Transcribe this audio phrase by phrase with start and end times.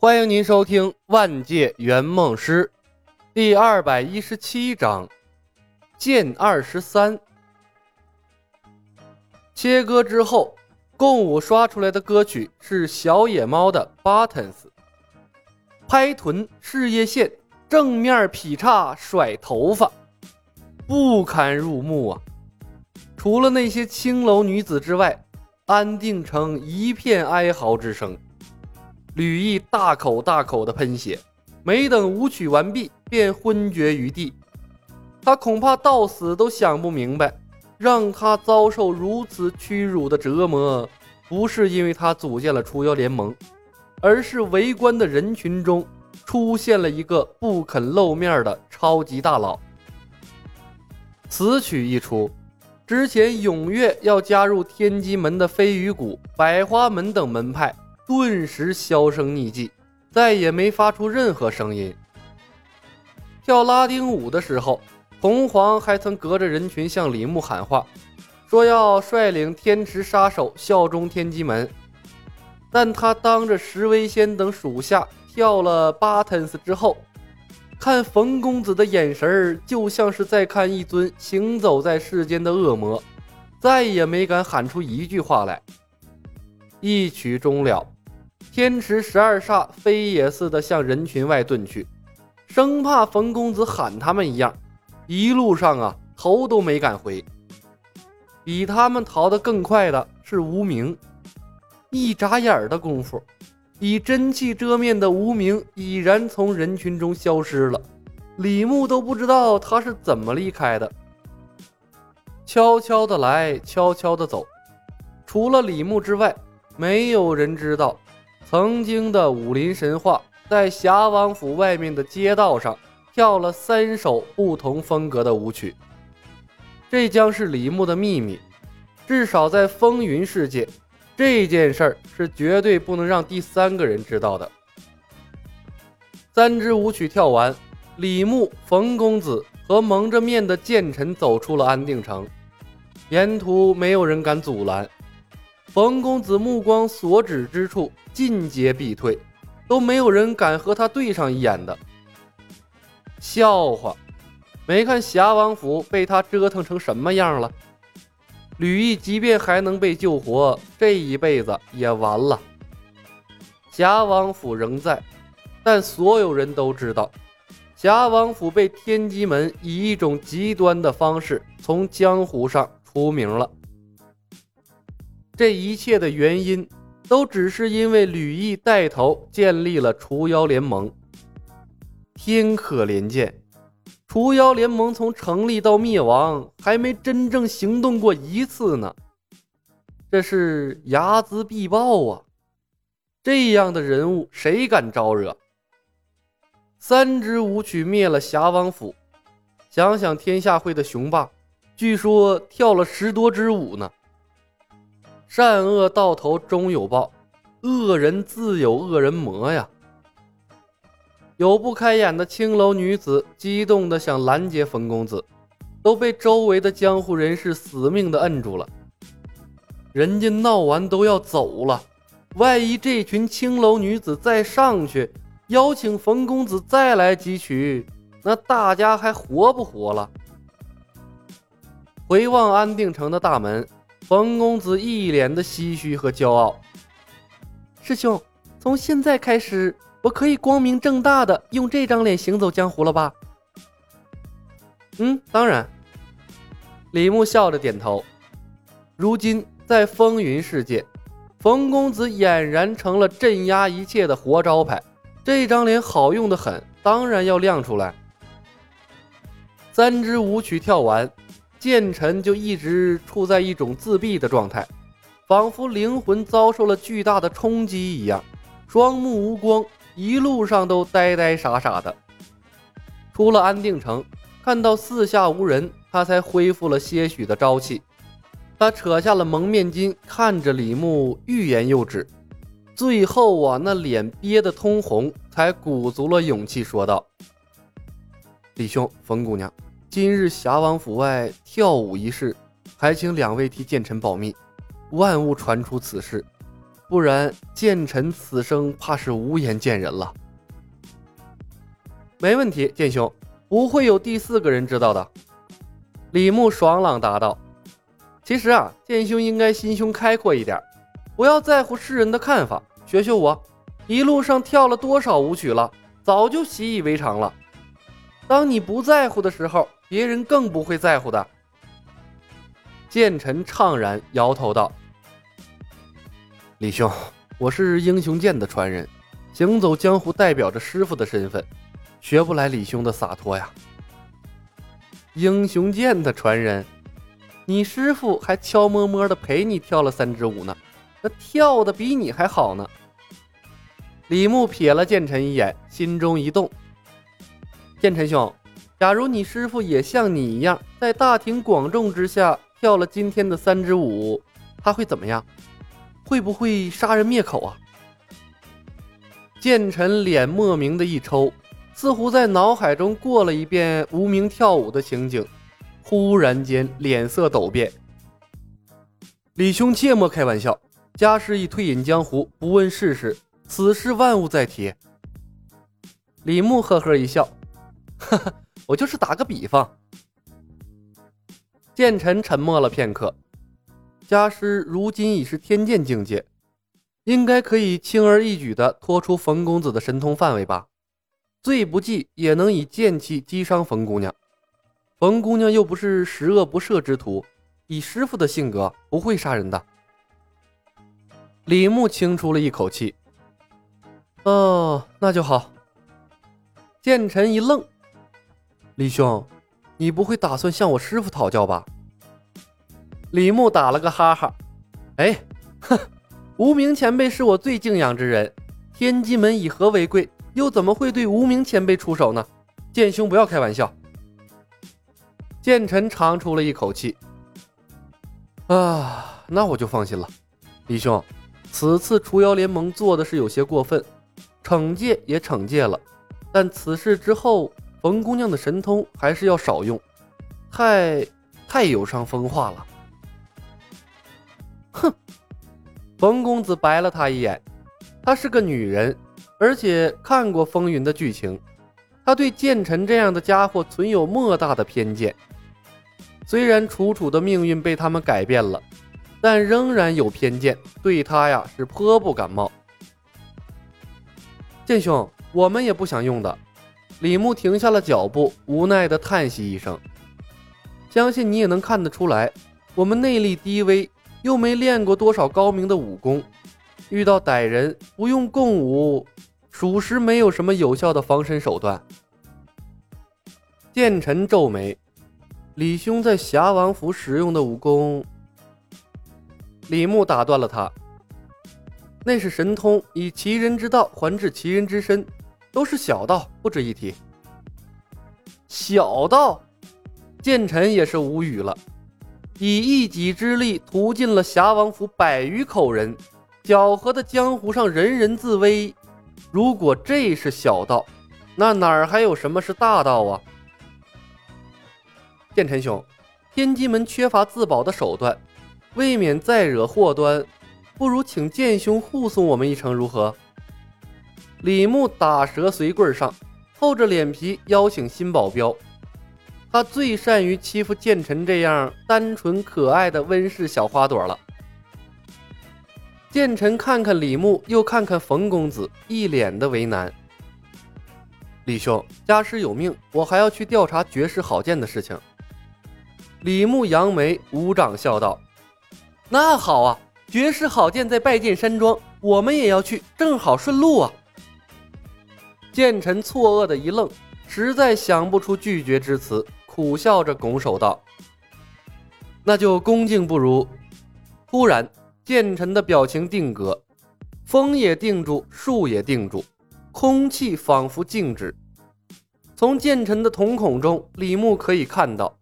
[0.00, 2.70] 欢迎您收听《万界圆梦师》
[3.34, 5.04] 第二百一十七章
[5.98, 7.18] 《剑二十三》。
[9.56, 10.54] 切割之后，
[10.96, 14.52] 共舞刷出来的歌曲是小野猫的《Buttons》，
[15.88, 17.28] 拍臀、事业线、
[17.68, 19.90] 正面劈叉、甩头发，
[20.86, 22.20] 不堪入目啊！
[23.16, 25.24] 除了那些青楼女子之外，
[25.66, 28.16] 安定城一片哀嚎之声。
[29.18, 31.18] 吕毅大口大口的喷血，
[31.64, 34.32] 没等舞曲完毕，便昏厥于地。
[35.20, 37.36] 他恐怕到死都想不明白，
[37.78, 40.88] 让他遭受如此屈辱的折磨，
[41.28, 43.34] 不是因为他组建了除妖联盟，
[44.00, 45.84] 而是围观的人群中
[46.24, 49.58] 出现了一个不肯露面的超级大佬。
[51.28, 52.30] 此曲一出，
[52.86, 57.74] 之前踊跃要加入天机门的飞羽谷、百花门等门派。
[58.08, 59.70] 顿时销声匿迹，
[60.10, 61.94] 再也没发出任何声音。
[63.44, 64.80] 跳拉丁舞的时候，
[65.20, 67.86] 红黄还曾隔着人群向李牧喊话，
[68.48, 71.68] 说要率领天池杀手效忠天机门。
[72.70, 76.96] 但他当着石威仙等属下跳了巴腾斯之后，
[77.78, 83.02] 看冯公子的眼神儿就像是在看一尊行走在世间的恶魔，
[83.60, 85.60] 再也没敢喊出一句话来。
[86.80, 87.86] 一曲终了。
[88.58, 91.86] 天池十二煞飞也似的向人群外遁去，
[92.48, 94.52] 生怕冯公子喊他们一样。
[95.06, 97.24] 一路上啊，头都没敢回。
[98.42, 100.98] 比他们逃得更快的是无名，
[101.90, 103.22] 一眨眼的功夫，
[103.78, 107.80] 以真气遮面的无名已然从人群中消失了。
[108.38, 110.92] 李牧都不知道他是怎么离开的，
[112.44, 114.44] 悄悄的来，悄悄的走。
[115.24, 116.34] 除了李牧之外，
[116.76, 117.96] 没有人知道。
[118.50, 122.74] 曾经的武林神话，在侠王府外面的街道上
[123.12, 125.74] 跳了三首不同风格的舞曲。
[126.90, 128.38] 这将是李牧的秘密，
[129.06, 130.66] 至少在风云世界，
[131.14, 134.50] 这件事儿是绝对不能让第三个人知道的。
[136.32, 137.54] 三支舞曲跳完，
[137.96, 142.26] 李牧、冯公子和蒙着面的剑臣走出了安定城，
[143.10, 144.88] 沿途没有人敢阻拦。
[145.68, 149.18] 冯公子目光所指之处，尽皆必退，
[149.68, 151.78] 都没有人敢和他对上一眼的。
[153.20, 153.94] 笑话，
[154.66, 157.52] 没看侠王府被他折腾成什么样了？
[158.56, 162.40] 吕毅即便还能被救活，这一辈子也完了。
[163.70, 165.00] 侠王府仍在，
[165.62, 167.10] 但所有人都知道，
[167.76, 173.48] 侠王府被天机门以一种极端的方式从江湖上除名了。
[175.38, 176.68] 这一切的原因，
[177.06, 180.92] 都只是因为吕毅带头建立了除妖联盟。
[182.12, 183.32] 天可怜见，
[184.08, 188.92] 除妖联盟从成立到灭亡，还没真正行动过一次呢。
[190.10, 192.22] 这是睚眦必报啊！
[193.22, 195.36] 这样的人物，谁敢招惹？
[196.80, 198.92] 三支舞曲灭了侠王府，
[199.70, 201.30] 想想天下会的雄霸，
[201.76, 203.88] 据说跳了十多支舞呢。
[205.28, 207.12] 善恶到头终有报，
[207.62, 209.68] 恶人自有恶人磨呀！
[211.36, 215.22] 有不开眼的青楼女子激动的想拦截冯公子，
[215.82, 218.66] 都被周围的江湖人士死命的摁住了。
[219.92, 221.80] 人家闹完都要走了，
[222.36, 225.12] 万一这群青楼女子再上去
[225.48, 227.86] 邀请冯公子再来几曲，
[228.24, 230.10] 那大家还活不活了？
[232.08, 233.68] 回望安定城的大门。
[234.08, 236.58] 冯公子一脸的唏嘘和骄傲。
[237.82, 238.18] 师兄，
[238.58, 243.12] 从现在开始，我可以光明正大的用这张脸行走江湖了吧？
[244.96, 245.68] 嗯，当然。
[246.92, 248.02] 李牧笑着点头。
[248.96, 250.82] 如今在风云世界，
[251.38, 254.82] 冯公子俨然成了镇压一切的活招牌。
[255.22, 257.94] 这张脸好用的很，当然要亮出来。
[259.70, 261.06] 三支舞曲跳完。
[261.58, 264.66] 剑臣就一直处在一种自闭的状态，
[265.26, 268.22] 仿佛灵魂遭受了巨大的冲击一样，
[268.68, 269.64] 双目无光，
[269.96, 271.94] 一路上都呆呆傻傻的。
[273.12, 274.04] 出了安定城，
[274.44, 277.82] 看到四下无人，他才恢复了些许的朝气。
[278.56, 282.06] 他扯下了蒙面巾，看着李牧，欲言又止，
[282.74, 287.04] 最后啊，那脸憋得通红，才鼓足了勇气说道
[288.54, 289.52] ：“李兄，冯姑娘。”
[289.90, 292.36] 今日侠王府外跳舞一事，
[292.76, 294.36] 还请两位替剑臣保密，
[294.90, 296.22] 万勿传出此事。
[296.90, 300.12] 不然剑臣此生怕是无颜见人了。
[302.18, 303.10] 没问题，剑兄，
[303.48, 305.08] 不会有第四个人知道的。
[306.10, 307.36] 李牧爽朗答道
[308.22, 310.62] ：“其实啊，剑兄应该心胸开阔一点，
[311.16, 313.42] 不要在乎世人的看法，学学我，
[313.86, 315.70] 一路上跳了多少舞曲了，
[316.02, 317.32] 早就习以为常了。
[318.26, 321.26] 当你不在乎的时候，别人更不会在乎的。”
[322.88, 324.72] 剑臣怅然摇头道。
[326.58, 326.90] 李兄，
[327.38, 328.88] 我是英雄剑的传人，
[329.32, 331.44] 行走江湖代表着师傅的身份，
[332.00, 333.48] 学不来李兄的洒脱呀。
[335.14, 336.64] 英雄剑的传人，
[337.44, 340.56] 你师傅还悄摸摸的陪你跳了三支舞呢，
[341.00, 342.68] 那跳的比你还好呢。
[344.08, 346.50] 李牧瞥了剑臣一眼，心中一动。
[347.78, 348.34] 剑臣兄，
[348.78, 354.22] 假如你师傅也像你一样，在大庭广众之下跳了今天的三支舞，
[354.62, 355.24] 他会怎么样？
[356.04, 357.56] 会不会杀人灭口啊？
[359.40, 361.32] 剑臣脸莫名的一抽，
[361.74, 365.26] 似乎在脑海中过了一遍无名跳舞的情景，
[365.82, 367.72] 忽然间脸色陡变。
[369.34, 370.56] 李兄切莫开玩笑，
[370.94, 373.16] 家师已退隐江湖，不问世事，
[373.48, 374.72] 此事万勿再提。
[376.22, 377.28] 李牧呵呵一笑，
[377.98, 378.32] 哈哈，
[378.68, 379.78] 我就是打个比方。
[381.74, 383.14] 剑臣沉默了片刻。
[384.06, 386.22] 家师如今已是天剑境界，
[387.04, 390.66] 应该可以轻而易举地脱出冯公子的神通范围吧？
[391.42, 394.14] 最不济也能以剑气击伤冯姑娘。
[394.98, 397.24] 冯姑娘又不是十恶不赦之徒，
[397.68, 399.64] 以师傅的性格不会杀人的。
[401.46, 402.94] 李牧轻出了一口气
[404.24, 405.50] ：“哦，那就好。”
[406.82, 407.64] 剑臣一愣
[408.78, 409.26] ：“李兄，
[409.76, 411.66] 你不会打算向我师傅讨教吧？”
[413.10, 414.32] 李牧打了个哈哈，
[414.98, 415.20] 哎，
[415.62, 415.76] 哼，
[416.36, 418.32] 无名前辈是我最敬仰之人，
[418.72, 422.24] 天机门以和为贵，又怎么会对无名前辈出手呢？
[422.72, 423.72] 剑兄不要开玩笑。
[425.42, 426.96] 剑臣长出了一口气，
[428.46, 430.08] 啊，那我就放心了。
[430.68, 431.02] 李兄，
[431.50, 433.84] 此次除妖联盟做的是有些过分，
[434.44, 435.80] 惩戒也惩戒了，
[436.30, 439.80] 但此事之后，冯姑娘的神通还是要少用，
[440.50, 441.06] 太
[441.46, 442.66] 太有伤风化了。
[444.72, 444.94] 哼，
[445.98, 447.40] 冯公子白了他一眼。
[448.02, 448.96] 她是个女人，
[449.38, 451.38] 而且看过《风云》的剧情，
[452.06, 455.14] 他对剑臣这样的家伙存有莫大的偏见。
[456.26, 458.62] 虽然楚楚的命运被他们改变了，
[459.20, 462.50] 但仍然有偏见，对他呀是颇不感冒。
[464.64, 466.38] 剑兄，我们也不想用的。
[467.00, 469.78] 李牧停下了脚步，无奈的叹息一声。
[470.90, 472.32] 相信你也能看得出来，
[472.74, 473.88] 我们内力低微。
[474.22, 476.20] 又没练过多少高明的武功，
[476.90, 479.06] 遇到歹人不用共舞，
[479.48, 481.80] 属实没有什么有效的防身手段。
[483.72, 484.76] 剑臣皱眉，
[485.54, 488.04] 李兄在侠王府使用的武功。
[489.68, 490.70] 李牧打断了他，
[492.04, 495.06] 那是神通，以其人之道还治其人之身，
[495.50, 496.94] 都是小道，不值一提。
[498.48, 499.42] 小道，
[500.22, 501.56] 剑臣也是无语了。
[502.38, 505.96] 以一己之力屠尽了侠王府百余口人，
[506.42, 508.72] 搅和的江湖上人人自危。
[509.32, 510.86] 如果这是小道，
[511.34, 513.20] 那哪儿还有什么是大道啊？
[515.34, 515.84] 剑臣兄，
[516.34, 518.16] 天机门缺乏自保的手段，
[518.74, 520.24] 未免再惹祸端，
[520.76, 523.14] 不如请剑兄护送我们一程，如何？
[524.42, 526.14] 李牧打蛇随棍上，
[526.58, 528.54] 厚着脸皮邀请新保镖。
[529.50, 534.16] 他最善于欺负剑臣这样单纯可爱的温室小花朵了。
[536.10, 539.92] 剑臣看看李牧，又看看冯公子，一脸的为难。
[541.46, 544.98] 李兄，家师有命，我还要去调查绝世好剑的事情。
[546.20, 548.20] 李牧扬眉，鼓掌笑道
[549.08, 553.92] ：“那好啊，绝世好剑在拜剑山庄，我们也要去，正好顺路啊。”
[555.58, 556.88] 剑臣错愕的一愣，
[557.26, 559.26] 实在想不出拒绝之词。
[559.44, 560.80] 苦笑着拱手道
[562.22, 563.44] ：“那就恭敬不如。”
[564.30, 564.70] 突然，
[565.04, 566.62] 剑臣的表情定格，
[567.24, 569.24] 风也定住，树也定住，
[569.72, 571.34] 空气仿佛静止。
[572.36, 575.18] 从剑臣的瞳孔中，李牧可以看到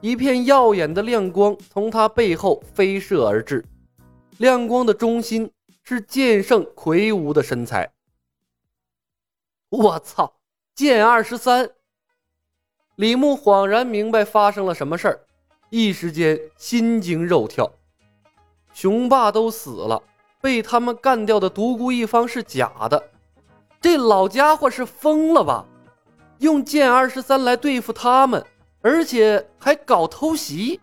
[0.00, 3.64] 一片耀眼的亮光从他背后飞射而至，
[4.38, 5.50] 亮光的中心
[5.82, 7.90] 是剑圣魁梧的身材。
[9.72, 10.34] 我操，
[10.74, 11.70] 剑二十三！
[12.96, 15.20] 李牧恍然明白发生了什么事儿，
[15.70, 17.72] 一时间心惊肉跳。
[18.74, 20.02] 雄霸都死了，
[20.42, 23.02] 被他们干掉的独孤一方是假的。
[23.80, 25.64] 这老家伙是疯了吧？
[26.40, 28.44] 用剑二十三来对付他们，
[28.82, 30.78] 而且还搞偷袭。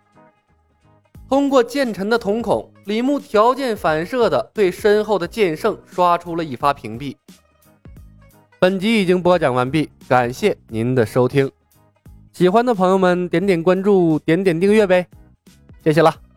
[1.28, 7.16] 通过剑臣的瞳孔，李牧条件反射的对身后的剑圣刷出了一发屏蔽。
[8.62, 11.50] 本集已经播讲完毕，感谢您的收听。
[12.34, 15.08] 喜欢的朋友们点点关注，点点订阅呗，
[15.82, 16.29] 谢谢了。